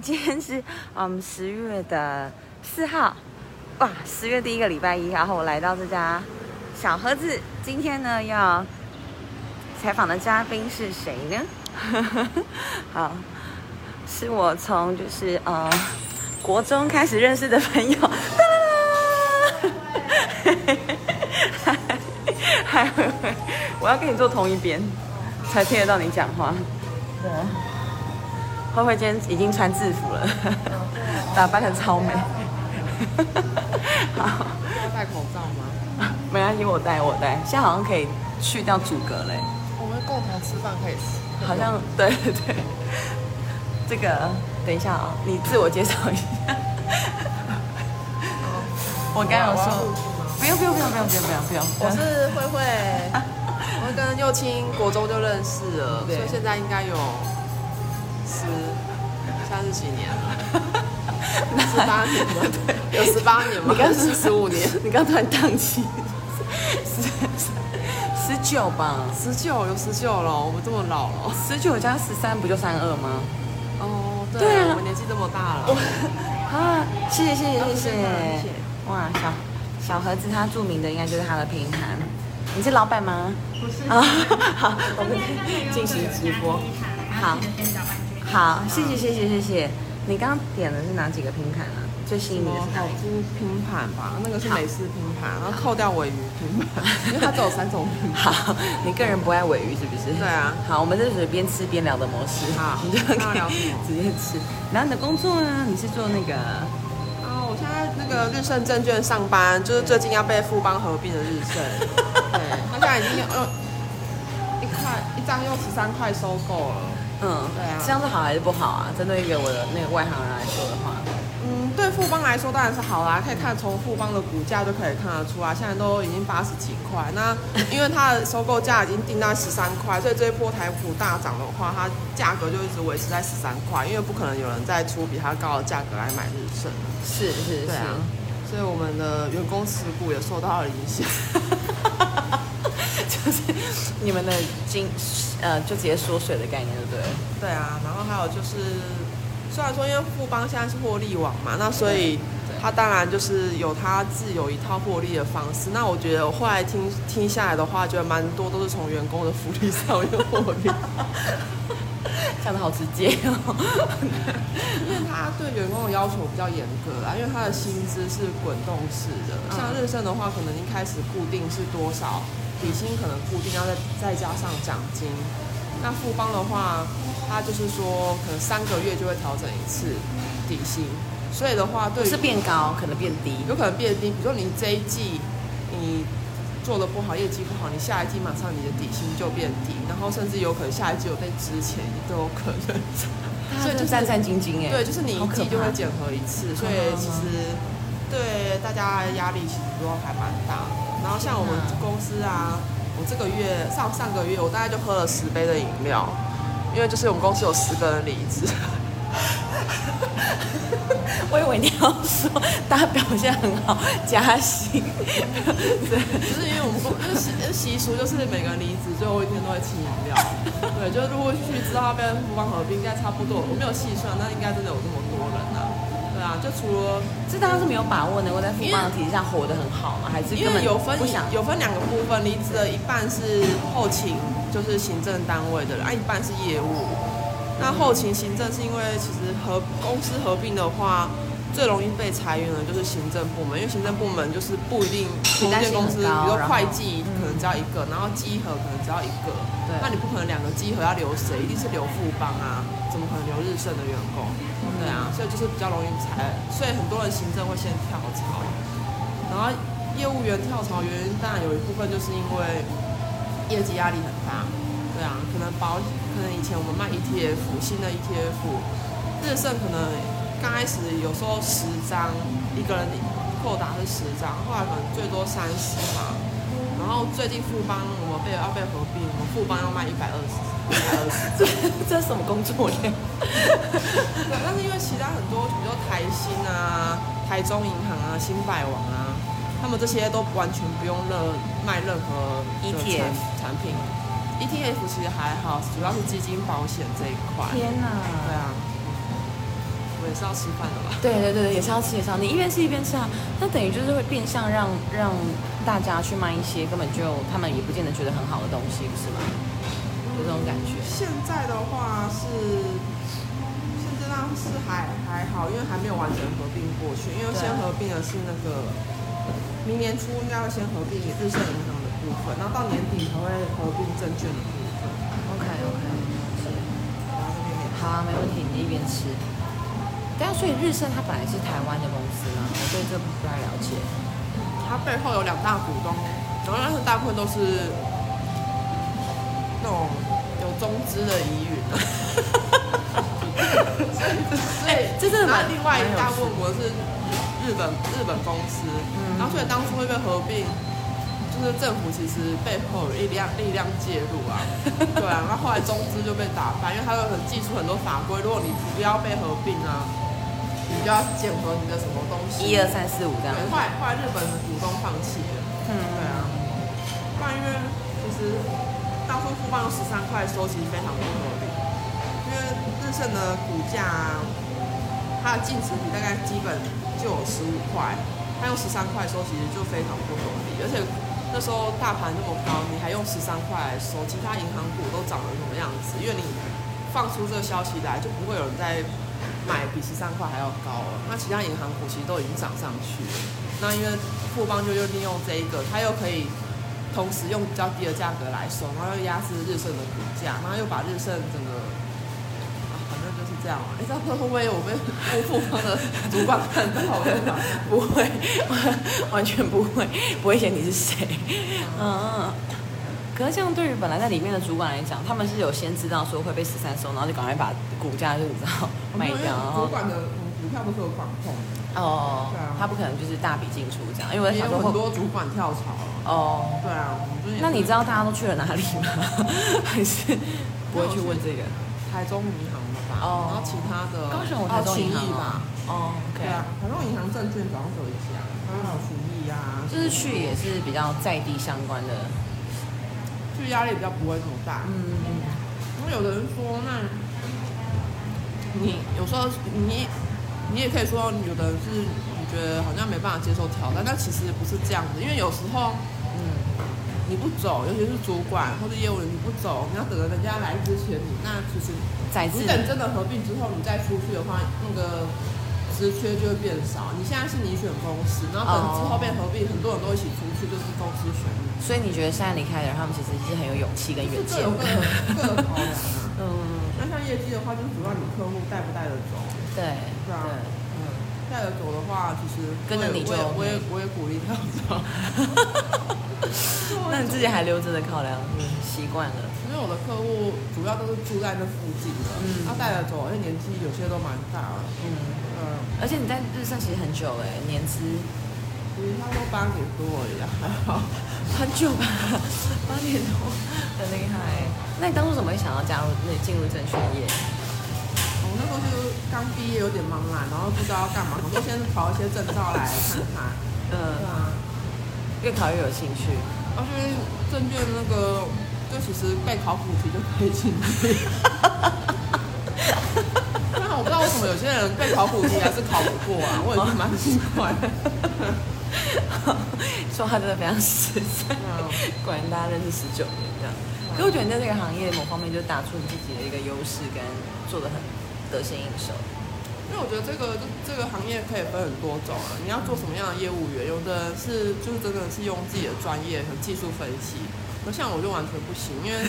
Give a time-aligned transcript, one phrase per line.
[0.00, 0.62] 今天是
[0.94, 2.30] 嗯十月的
[2.62, 3.16] 四号，
[3.78, 6.22] 哇，十月第一个礼拜一，然后我来到这家
[6.80, 8.64] 小盒子，今天呢要
[9.80, 11.40] 采访的嘉宾是谁呢？
[12.92, 13.12] 好，
[14.06, 15.70] 是我从就是呃
[16.42, 17.98] 国中开始认识的朋友。
[21.64, 21.76] 嗨，
[22.64, 22.90] 嗨，
[23.80, 24.80] 我要跟你坐同一边，
[25.52, 26.52] 才听得到你讲话。
[27.22, 27.30] 对。
[28.74, 30.26] 慧慧今天已经穿制服了，
[31.34, 32.12] 打扮的超美。
[34.18, 34.26] 好，
[34.82, 35.62] 要戴口罩吗？
[36.32, 37.38] 没关系，我戴我戴。
[37.44, 38.08] 现在好像可以
[38.40, 39.38] 去掉阻隔嘞。
[39.78, 41.20] 我们共同吃饭可以吃。
[41.46, 42.10] 好像对
[42.46, 42.56] 对。
[43.88, 44.28] 这个
[44.66, 46.22] 等一下啊，你自我介绍一下。
[49.14, 49.94] 我刚有说，
[50.40, 51.64] 不用不用不用不用不用不用不用。
[51.78, 52.58] 我是慧慧，
[53.86, 56.96] 我跟幼青国中就认识了，所以现在应该有。
[59.54, 60.34] 十三十几年了，
[61.70, 62.32] 十八年吗，
[62.66, 63.68] 对，有十八年吗？
[63.70, 65.84] 你刚是十五年，你刚突然宕机，
[66.84, 67.02] 十
[68.16, 73.20] 十九吧，十九有十九了，我们这么老了，十九加十三不就三二吗？
[73.78, 75.76] 哦，对啊，我年纪这么大了，
[76.50, 77.90] 啊，谢谢谢谢谢
[78.42, 78.48] 谢，
[78.88, 79.32] 哇，小
[79.86, 81.80] 小盒子他著名的应该就是他的平盘，
[82.56, 83.30] 你是老板吗？
[83.60, 83.88] 不是。
[83.88, 84.02] 啊，
[84.56, 85.16] 好，我们
[85.72, 86.58] 进行直播，
[87.20, 87.38] 好。
[88.34, 89.70] 好，谢谢谢谢谢谢。
[90.08, 91.86] 你刚刚点的是哪几个拼盘啊？
[92.04, 94.18] 最吸引你的是好猪拼盘吧？
[94.24, 98.32] 那个是美式拼盘，然后扣掉尾鱼拼盘， 因为它只有三种拼盘。
[98.32, 100.18] 好，你个人不爱尾鱼是不是？
[100.18, 100.52] 对啊。
[100.66, 102.50] 好，我们这是边吃边聊的模式。
[102.58, 103.18] 好，你 就可以
[103.86, 104.36] 直接吃。
[104.72, 105.64] 然后你的工作呢？
[105.68, 106.34] 你是做那个？
[107.22, 111.62] 啊，我现在那个日盛证券上班，就是最近要被富邦合并的日盛。
[112.34, 113.46] 对，他现在已经用
[114.60, 116.74] 一块一张用十三块收购了。
[117.24, 118.92] 嗯，对啊，这样是好还是不好啊？
[118.98, 121.00] 针对一个我的那个外行人来说的话，
[121.40, 127.08] 嗯，对富邦来说当然是好啦，可以看从富邦的股价就可以看得出来，现在都已经八十几块。
[127.14, 127.34] 那
[127.72, 136.70] 因为它的收购价已经定在十三块，所以这一波台股大涨的话，它价格就一直维持在十三块，因为不可能有人再出比它高的价格来买日盛。
[137.04, 137.96] 是是，对啊，
[138.50, 141.06] 所以我们的员工持股也受到了影响。
[143.24, 143.40] 就 是
[144.02, 144.32] 你们的
[144.68, 144.86] 金。
[145.42, 147.02] 呃，就直接缩水的概念，对不对？
[147.40, 148.80] 对啊，然后还有就是，
[149.52, 152.18] 虽然说因为富邦现在是获利网嘛，那所以
[152.62, 155.68] 他当然就是有他自有一套获利的方式。
[155.74, 160.70] 那我觉得我后来听听下来的话，觉得蛮多都是从员工的福利上面获利，
[162.42, 163.36] 讲的好直接哦。
[164.88, 172.22] 因为他对员工的要求比较严格啦，因为他的薪资是滚动式的，像日盛的话，可能一开始固定是多少。
[172.60, 175.08] 底薪可能固定，要再再加上奖金。
[175.82, 176.86] 那富邦的话，
[177.28, 179.94] 它就是说可能三个月就会调整一次
[180.48, 180.84] 底薪，
[181.32, 184.08] 所以的话，对是变高，可能变低，有可能变低。
[184.08, 185.20] 比如说你这一季
[185.70, 186.06] 你
[186.64, 192.80] 做的不好，业绩不好，你下一季马上你的底薪就变低，然后甚至有可能下一季有被之前都有可能。
[193.60, 194.70] 所以就战战兢兢哎。
[194.70, 197.52] 对，就是你一季就会检核一次，所以其实
[198.10, 200.64] 对大家压力其实都还蛮大。
[201.04, 202.58] 然后像我们公司啊，
[202.96, 206.08] 我这个月上上个月我大概就喝了十杯的饮料，
[206.74, 208.48] 因为就是我们公司有十个人离职。
[211.30, 212.30] 我以为你要说
[212.68, 213.76] 大家表现很好
[214.06, 220.16] 加薪， 对，就是因为我们公就是习俗，就是每个人离职最后一天都会请饮料。
[220.80, 225.58] 对，就是如果去知道他跟福邦合并，应该差不多，我没有细算，那应该真的有这么多人呢。
[226.24, 230.98] 啊，就除了这当然是没有把握能够在富邦的体系上活得很好嘛，还是因为有分
[231.30, 234.16] 有分两个部分，离职的一半是后勤，
[234.50, 236.88] 就是行政单位的人，啊，一半是业务。
[237.60, 241.08] 那后勤行政是因为其实合公司合并的话，
[241.54, 245.06] 最容易被裁员的就是行政部门，因为行政部门就是不一定
[245.38, 249.30] 同一间公司，比如说会计可能只要一个，然后稽核可能只要一个，
[249.70, 254.26] 对，那你不可能两个稽核要留谁，一定是留富邦啊，怎么可能留日盛的员工？
[254.82, 258.42] 对啊，所以就是比较容易裁，所以很多人行政会先跳槽，
[259.30, 259.54] 然后
[259.94, 262.66] 业务员跳槽原因当然有一部分就是因为
[263.48, 264.42] 业绩压力很大，
[265.32, 265.76] 可能保
[266.14, 268.40] 可能以前我们卖 ETF 新的 ETF，
[269.24, 269.90] 日盛可能
[270.40, 272.12] 刚开始有时候十张
[272.56, 272.88] 一个人
[273.42, 276.16] 扣打是十张，后来可能最多三十嘛，
[276.78, 280.54] 然后最近富邦我们被要被合并，我们富邦要卖一百二十。
[281.36, 281.44] 这
[281.88, 282.80] 这是什么工作量？
[283.20, 286.96] 对，但是因为其他很多，比如说台新啊、
[287.28, 289.12] 台中银行啊、新百王啊，
[289.60, 291.20] 他们这些都完全不用任
[291.66, 293.76] 卖任何 ETF 产品。
[294.40, 297.46] ETF 其实还好，主要是基金保险这一块。
[297.54, 297.86] 天哪！
[298.26, 298.50] 对啊。
[300.04, 300.92] 我也是要吃饭的吧？
[301.00, 303.08] 对对对对，也是要吃也是要，你一边吃一边吃啊，
[303.40, 305.08] 那等于就是会变相让让
[305.64, 309.24] 大家去卖一些根本就他们也不见得觉得很好的东西，不是吗？
[310.20, 310.76] 有这种感觉。
[310.84, 312.20] 现在的话是，
[313.80, 318.68] 现在上是还还好，因为还没有完全合并过去，因为先合并的是那个，
[319.64, 323.24] 明年初应该会先合并日盛银行的部分，然后到年底才会
[323.56, 324.84] 合并证券的部分。
[325.32, 325.82] OK OK，
[327.80, 329.08] 好啊，没问题，你一边吃。
[330.16, 333.74] 对啊，所以日盛它本来是台湾的公司嘛，我对这不太了解。
[334.68, 335.92] 它背后有两大股东，
[336.46, 337.72] 然后但是大部分都是
[339.62, 339.88] 那种
[340.40, 341.52] 有中资的疑云。
[343.94, 344.14] 所以，
[344.62, 346.70] 所以这真的另外一大部分我是
[347.44, 350.48] 日本日本公司，嗯然后所以当初会被合并，就
[351.44, 354.40] 是政府其实背后有力量力量介入啊，
[354.96, 359.84] 对啊，那后后来中资就被打翻，因为它有很寄出很多法规，如果你不要被合并啊，
[360.72, 363.36] 你就要检核你的什么东西，一二三四五这样。
[363.36, 363.44] 对，。
[363.52, 365.36] 后来后来日本的股东放弃了，
[365.68, 366.24] 嗯，对啊，
[367.18, 367.48] 不然因为
[368.02, 368.40] 其实
[369.06, 371.46] 当初富邦用十三块收，其实非常不合理，
[372.24, 372.40] 因为
[372.80, 374.16] 日盛的股价，
[375.22, 376.56] 它的净值比大概基本
[376.96, 377.92] 就有十五块，
[378.40, 380.80] 它用十三块收，其实就非常不合理，而且
[381.34, 385.98] 那时候大盘那么高，你还用十三块来收，其他银行股都涨成什么样子？
[385.98, 386.22] 因为你
[386.94, 388.78] 放出这个消息来，就不会有人再
[389.42, 391.02] 买比十三块还要高了。
[391.10, 393.18] 那其他银行股其实都已经涨上去了。
[393.58, 393.98] 那因为
[394.30, 396.30] 富邦就又利用这一个，它又可以
[396.94, 401.50] 同时用比较低的价格来收，然后又压制日盛的股价，然后又把日盛整个，
[403.44, 403.76] 这样嘛。
[403.78, 404.72] 哎，这样会不会我被
[405.28, 405.76] 富方的
[406.10, 407.36] 主管看到我在讲？
[407.68, 408.08] 不会，
[409.12, 409.86] 完全不会，
[410.22, 411.06] 不会嫌你是谁。
[411.78, 412.32] 嗯，
[413.14, 421.32] 可是这样对于本来在里面的主管来讲，他们是有先知道说会被十三收，然后就赶快把股价就你知道卖掉，主管的嗯股票不是有管控，
[421.76, 425.92] 哦对啊，他不可能就是大笔进出这样，因为很想说会多主管跳槽了。
[426.04, 428.84] 哦，对啊，我最近那你知道大家都去了哪里吗？
[429.64, 430.16] 还是
[430.72, 431.42] 不会去问这个？
[431.92, 432.60] 台中银行？
[433.00, 435.42] 哦然后其他的高雄有台中银吧？
[435.66, 442.04] 哦对啊，台中银行证券早上有一家，然后还有群益啊，就是去也是比较在地相关的，
[443.36, 444.62] 就压力比较不会这么大。
[444.68, 444.94] 嗯，
[445.80, 446.84] 因为有的人说，那
[448.60, 449.26] 你有时候
[449.66, 449.88] 你
[450.52, 456.03] 你也可以说，有的人是你觉得好像没办法接受挑战，但其实不是这样子，因为有时候嗯，
[457.14, 465.06] 你不走，尤其是主管或者业务员你不走，你要等着人家来之前，你那其实你等真的合并之后，你再出去的话，那个
[465.78, 466.90] 职缺就会变少。
[466.98, 471.46] 你现在是你选公司，然后等之后变合并，很多人都一起出去，就是公司选你。
[471.62, 474.50] 所以你觉得现在离开的人，他们其实是很有勇气跟远见各有
[475.14, 476.18] 各的考量啊。
[476.18, 476.26] 嗯，
[476.82, 479.14] 那像业绩的话，就是主要你客户带不带得走。
[479.54, 480.34] 对，对啊对，
[480.82, 480.90] 嗯，
[481.30, 484.34] 带得走的话，其实跟着你就我也我也我也鼓励跳
[484.66, 484.82] 槽。
[486.90, 489.16] 那你自己还留着的考量，嗯，习惯了，
[489.48, 494.60] 因为我的客户主要都是住在那附近的，嗯他带着走，而且年纪有些都蛮大了。
[494.84, 494.86] 嗯，
[495.38, 495.40] 嗯，
[495.80, 497.78] 而且你在日上其实很久哎，年资
[498.74, 500.82] 其实他说八年多而已啊，还好。
[501.38, 501.86] 很久吧，
[502.68, 503.14] 八年多，
[503.78, 504.44] 很厉害。
[504.80, 507.06] 那你当初怎么会想要加入那进入证券业？
[508.26, 513.30] 我那时候就是刚毕业，有点茫然，然后不知道要干嘛，我就先考一些证照来看看。
[513.70, 514.30] 对 嗯，啊，
[515.24, 516.12] 越考越有兴趣。
[516.54, 516.70] 而且
[517.32, 518.22] 证券那个，
[518.70, 520.94] 就其实背考古题就可以进去。
[523.58, 527.66] 那我不知道为什么有些人背考古题还是考不过啊，我也是蛮奇怪的。
[529.96, 531.64] 说话真的非常实在，嗯
[532.04, 533.54] 果然大家认识十九年这样。
[533.96, 537.02] 可我觉得你在这个行业某方面就打出你自己的一个优势，跟
[537.48, 537.80] 做的很
[538.30, 538.92] 得心应手。
[539.68, 547.16] 因为我觉得这个就这个行业可以分很多种啊，你要做什么样的业务员，有的人是就是真的是用自己的专业和技术分析，
[547.64, 549.08] 那像我就完全不行，因为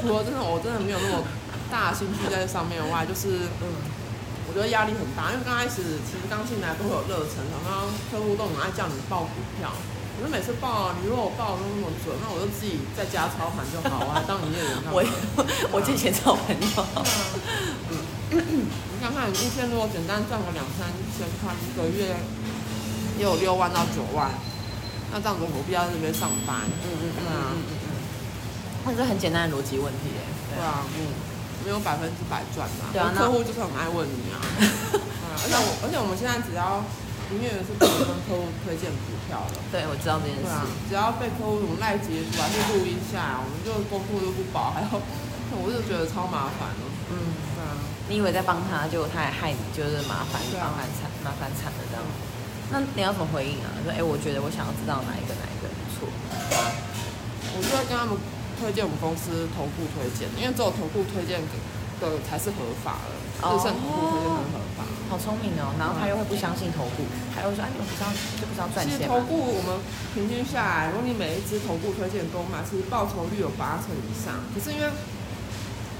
[0.00, 1.22] 除了真的我真的没有那么
[1.70, 3.68] 大的兴趣在这上面以外，就是嗯，
[4.48, 9.70] 我觉得压力很大，因为刚开始其实刚进来都会有热忱，然后客户都很爱叫你报股票，
[10.16, 14.96] 可是每次报啊，你如果我报的都那么准，那我就自己在家操盘就好，我还当营业员干嘛？
[14.96, 16.74] 我我借钱找朋友，
[18.32, 18.40] 你
[19.02, 20.86] 看看，你一天如果简单赚个两三
[21.18, 22.14] 千块，一个月
[23.18, 24.30] 也有六万到九万，
[25.10, 26.62] 那这样子何必要在这边上班？
[26.70, 27.90] 嗯嗯嗯嗯嗯嗯，
[28.86, 30.22] 那是很简单的逻辑问题耶。
[30.54, 31.10] 对啊，嗯，
[31.66, 32.94] 没有百分之百赚嘛。
[32.94, 34.38] 对啊那客户就是很爱问你啊。
[34.94, 36.78] 对啊，而且我而且我们现在只要
[37.34, 39.58] 营业员是不能跟客户推荐股票的。
[39.74, 44.94] 对，我知道这件事对啊。，只要被客户什么赖截图还是录音下来，我们就工作都不保，还要，
[45.58, 46.86] 我就觉得超麻烦的。
[47.10, 47.34] 嗯，
[48.12, 52.04] 你你以为在帮他，结果他还害你，就是麻烦啊麻烦惨麻烦惨的这样。
[52.68, 53.72] 那你要怎么回应啊？
[53.80, 56.04] 说哎、我觉得我想要知道哪一个哪一个不错。
[57.56, 58.12] 我就会跟他们
[58.60, 61.40] 推荐我们公司投顾推荐，因为只有投顾推荐
[62.04, 63.16] 的才是合法的，
[63.48, 64.84] 哦日盛投顾推荐很合法。
[65.08, 69.16] 好聪明哦，然后他又会不相信投顾，他又说哎，你们不知道就不知道赚其实钱吗？
[69.16, 69.80] 投顾我们
[70.12, 74.36] 平均下来，如果你每一只投顾推荐都买，其实报酬率有八成以上。
[74.52, 74.84] 可是因为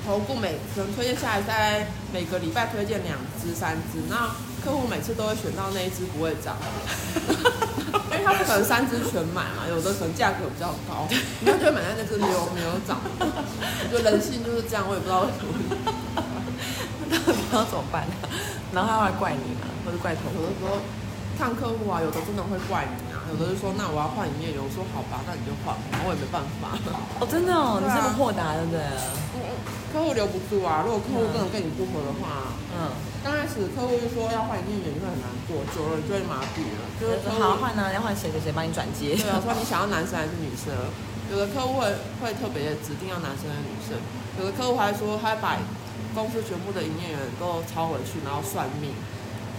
[0.06, 4.30] 投顾每可能推荐下来，大概每个礼拜推荐两只、三只，那
[4.64, 6.56] 客户每次都会选到那一只不会涨，
[8.10, 11.06] 因为他不可能三只全买嘛，有的可能价格比较高，
[11.40, 12.98] 你就觉得买在那只没有没有涨。
[13.20, 15.52] 我觉得人性就是这样，我也不知道为什么。
[17.12, 18.14] 到底要怎么办呢？
[18.72, 19.68] 然后他会怪你啊？
[19.84, 20.40] 或者怪投顾？
[20.40, 20.80] 有的时候
[21.38, 26.76] 看客户啊，有的真的会怪你啊，有的就说那我要换营业员，我说好吧，那你就换吧，我也没办法。
[27.16, 28.84] 哦，真的哦，你这么豁达，对不对？
[29.88, 32.92] 客户留不住啊，如果客户真的跟你不合的话，嗯，
[33.24, 36.80] 刚开始客户就说要换营业员，你会很难做，久了你就会麻痹了。
[37.00, 39.16] 就就是好换呢，要换谁谁谁帮你转接。
[39.16, 40.72] 对啊，说你想要男生还是女生？
[41.32, 41.88] 有的客户会
[42.20, 43.96] 会特别指定要男生还是女生，
[44.36, 45.56] 有的客户还说他会把
[46.12, 48.92] 公司全部的营业员都抄回去，然后算命，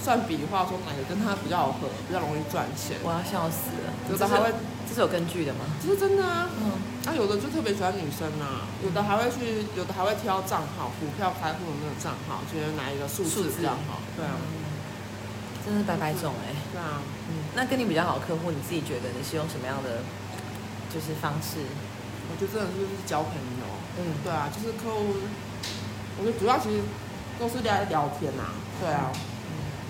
[0.03, 2.99] 算笔画说哪个跟他比较好合，比较容易赚钱。
[3.03, 3.87] 我要笑死了。
[4.11, 4.51] 有的还会，
[4.83, 5.63] 这是有根据的吗？
[5.79, 6.51] 这是真的啊。
[6.59, 6.75] 嗯，
[7.07, 14.03] 啊，有的就特别喜欢女生啊，有的还会去，有的还会挑账号，股票开户的那个账号，觉得哪一个数数字字比较好。
[14.19, 14.35] 对啊，
[15.63, 16.51] 真是百百种哎。
[16.75, 16.99] 对啊。
[17.31, 20.03] 嗯，那跟你比较好的客户，你自己觉得你是用什么样的
[20.91, 21.63] 就是方式？
[22.27, 23.63] 我觉得真的就是交朋友。
[23.95, 25.15] 嗯，对啊，就是客户，
[26.19, 26.83] 我觉得主要其实
[27.39, 28.43] 都是聊聊天呐、
[28.81, 29.11] 对啊，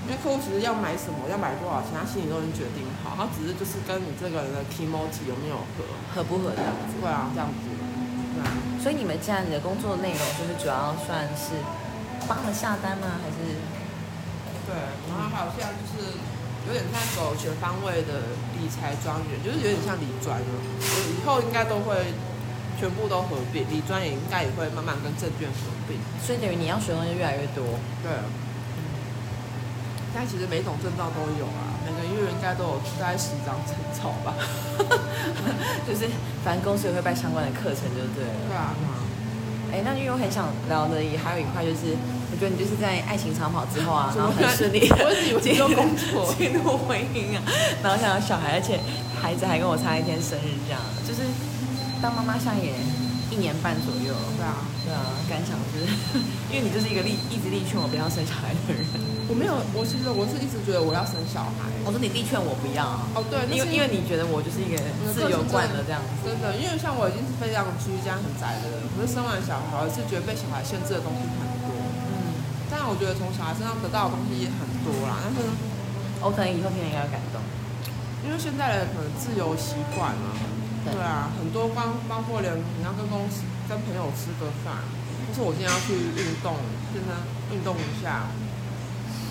[0.03, 5.87] 因为客户其实要买什么，要买多少钱，他心里都已经决定好，他只是就是跟你这个人的 emoji 有没有合。
[6.11, 6.99] 合不合这样子？
[6.99, 7.63] 对啊，这样子。
[8.35, 8.51] 对啊，
[8.83, 11.55] 所以你们现在你的工作内容就是主要算是
[12.27, 13.15] 帮了下单吗？
[13.23, 13.55] 还是
[14.67, 14.75] 对，
[15.07, 16.19] 然后还有现在就是
[16.67, 20.51] 有点像走全方位的理财专员，就是有点像理专了。
[21.15, 22.11] 以后应该都会
[22.75, 25.95] 全部都合并，理专也应该也会慢慢跟证券合并。
[26.19, 27.63] 所以等于你要学的东西越来越多。
[28.03, 28.11] 对。
[30.13, 34.37] 现在其实每种证照都有啊，每个月应该都有大概十张证照吧。
[35.89, 36.05] 就是
[36.45, 38.37] 反正公司也会办相关的课程，就对了。
[38.47, 38.75] 对啊。
[39.73, 41.97] 哎，那因为我很想聊的也还有一块就是，
[42.29, 47.41] 我觉得你就是在爱情长跑之后啊， 然后很顺利，我以为进入工作进入婚姻啊，
[47.81, 48.77] 然后想要小孩，而且
[49.19, 51.25] 孩子还跟我差一天生日，这样就是
[52.03, 52.77] 当妈妈现在也
[53.33, 55.89] 一年半左右，对啊，对啊，感想就是，
[56.53, 58.85] 因为你就是一个力一直力劝我不要生小孩的人，
[59.25, 61.65] 我没有，我其实我是一直觉得我要生小孩。
[61.81, 62.85] 我说你力劝我不要，
[63.17, 64.77] 哦，对，因为因为你觉得我就是一个
[65.09, 71.73] 自由惯了这样子，真的，因为像我已经是非常居家很宅的人，可是生完小孩，我是觉得被小孩限制的东西很多。
[71.73, 72.37] 嗯，
[72.69, 75.41] 当然，我觉得从小孩身上得到的东西也很多啦，但是
[76.21, 77.41] 我可能以后听了应该会感动，
[78.23, 80.37] 因为现在的可能自由习惯嘛，
[80.83, 84.83] 对对啊，很多包包括连你要跟公司跟朋友吃个饭，
[85.27, 86.55] 或是我今天要去运动，
[86.91, 87.09] 健身
[87.55, 88.27] 运动一下，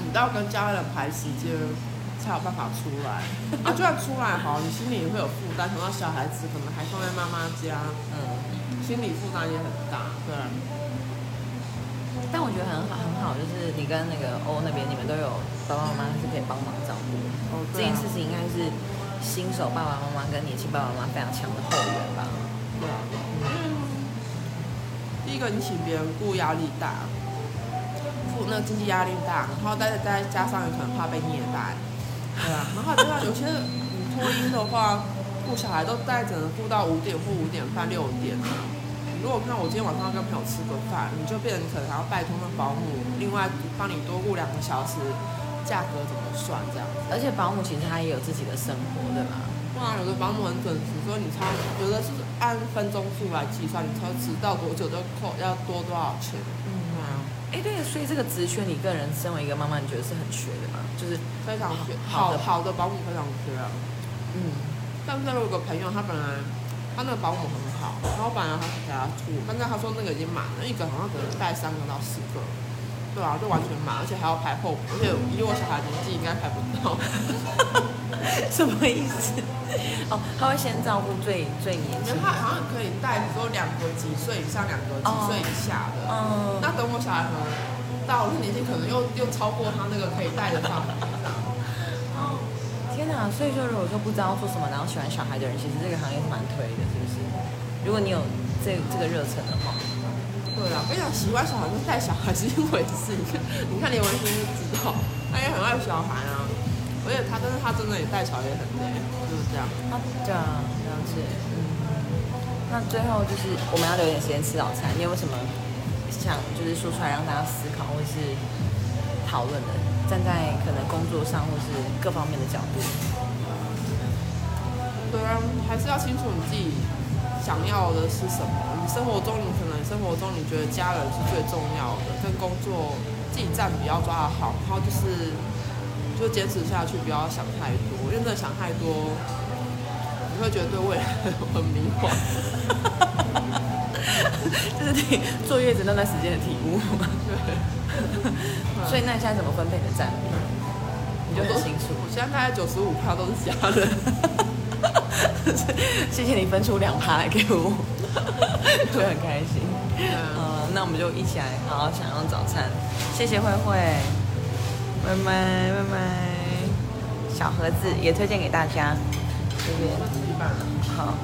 [0.05, 1.53] 你都要跟家人排时间
[2.19, 3.23] 才有办法出来。
[3.65, 7.85] 啊，就算出来好，你心里也会有负担，想到小孩子可能还放在妈妈家，
[8.17, 8.61] 嗯。
[8.83, 10.43] 心理负担也很大，对啊。
[12.35, 15.39] 但我觉得很好，很好，就是你跟那个欧那边，你们都有
[15.71, 17.15] 爸爸妈妈是可以帮忙照顾。
[17.55, 18.67] 哦，这件事情应该是
[19.23, 22.27] 新手爸爸妈妈跟年轻爸爸妈妈非常强的后援吧。
[22.81, 22.99] 对啊，
[25.25, 27.07] 第一个你请别人雇压力大，
[28.35, 31.79] 付那个经济压力大，然后再再加上有可能怕被虐待，
[32.43, 35.05] 对啊，然后就像有些你托婴的话，
[35.49, 38.67] 顾小孩都大概只能顾到五点或五点半六点啊。
[39.23, 42.83] 如果看我今天晚上要跟朋友吃个饭，你就变成可能还要拜托那保姆，
[43.23, 43.49] 另外
[43.79, 44.99] 帮你多雇两个小时，
[45.73, 47.01] 价格怎么算这样子？
[47.09, 49.49] 而且保姆其实他也有自己的生活，对吧？
[49.73, 51.49] 不然有的保姆很准时，所以你超
[51.81, 56.37] 有的是按分钟数来计算，你超迟到多久就扣要多多少钱。
[56.69, 57.09] 嗯，对啊，
[57.57, 60.85] 哎，对，所以这个职缺，你个人身为一个妈妈，你觉得是很缺的吗？
[61.01, 61.17] 就是，
[61.49, 63.73] 非常缺，好好的好的保姆非常缺啊。
[64.37, 64.53] 嗯，
[65.09, 66.37] 但是我有个朋友，他本来
[66.95, 72.45] 他那个保姆很好，然后本来他给他住，但是他说那个已经满了，一个好像只能带三个到四个。
[73.15, 76.97] 对啊，就完全满，而且还要排后，而且以我小孩年纪应该排不到。
[78.49, 79.37] 什么意思？
[80.09, 86.09] 哦，他会先照顾最最年轻他好像可以带，比如说两个几岁以上，两个几岁以下的。
[86.09, 87.45] 嗯，那等我小孩可能
[88.07, 91.37] 到了这年纪，可能又又超过他那个可以带的范围这样。
[92.93, 93.27] 天哪！
[93.33, 97.17] 所以说，如果说不知道做什么，然后喜欢小孩的人，其实这个行业是蛮推的，是不是？
[97.85, 98.21] 如果你有
[98.63, 99.75] 这这个热忱的话，
[100.63, 103.19] 对啊，我，跟你讲，喜欢小孩跟带小孩是一回事。
[103.19, 104.95] 你看连文心就知道，
[105.35, 106.47] 他也很爱小孩啊。
[107.03, 108.95] 而且他，但是他真的也带小孩也很累，
[109.27, 109.67] 就是这样。
[109.91, 111.19] 啊，对啊，了解。
[111.51, 111.67] 嗯，
[112.71, 115.35] 那最后就是我们要留点时间吃早餐，你有什么
[116.15, 118.39] 想就是说出来让大家思考或是
[119.27, 119.75] 讨论的？
[120.11, 122.79] 站在可能工作上或是各方面的角度。
[125.11, 126.71] 对啊，还是要清楚你自己
[127.43, 128.53] 想要的是什么。
[128.79, 132.95] 你生活中，你可能生活中你觉得家人是最重要的，跟工作
[133.33, 135.33] 自己占比要抓得好，然后就是。
[136.21, 139.11] 就坚持下去，不要想太多，因为真的想太多，
[140.37, 141.03] 你会觉得对未来
[141.53, 142.07] 很迷茫。
[144.79, 146.79] 这是你坐月子那段时间的体悟。
[147.27, 147.37] 对。
[148.89, 150.15] 所以那你现在怎么分配你的占比？
[151.31, 151.87] 你就很清楚。
[151.91, 153.89] 我现在大概九十五趴都是家人。
[156.13, 157.73] 谢谢你分出两趴来给我，
[158.93, 159.63] 就很开心。
[159.99, 162.65] 嗯，那我们就一起来好好享用早餐。
[163.17, 163.77] 谢谢慧慧。
[165.05, 168.97] 拜拜拜拜，小盒子也推荐给大家，
[169.59, 169.91] 这边
[170.97, 171.15] 好。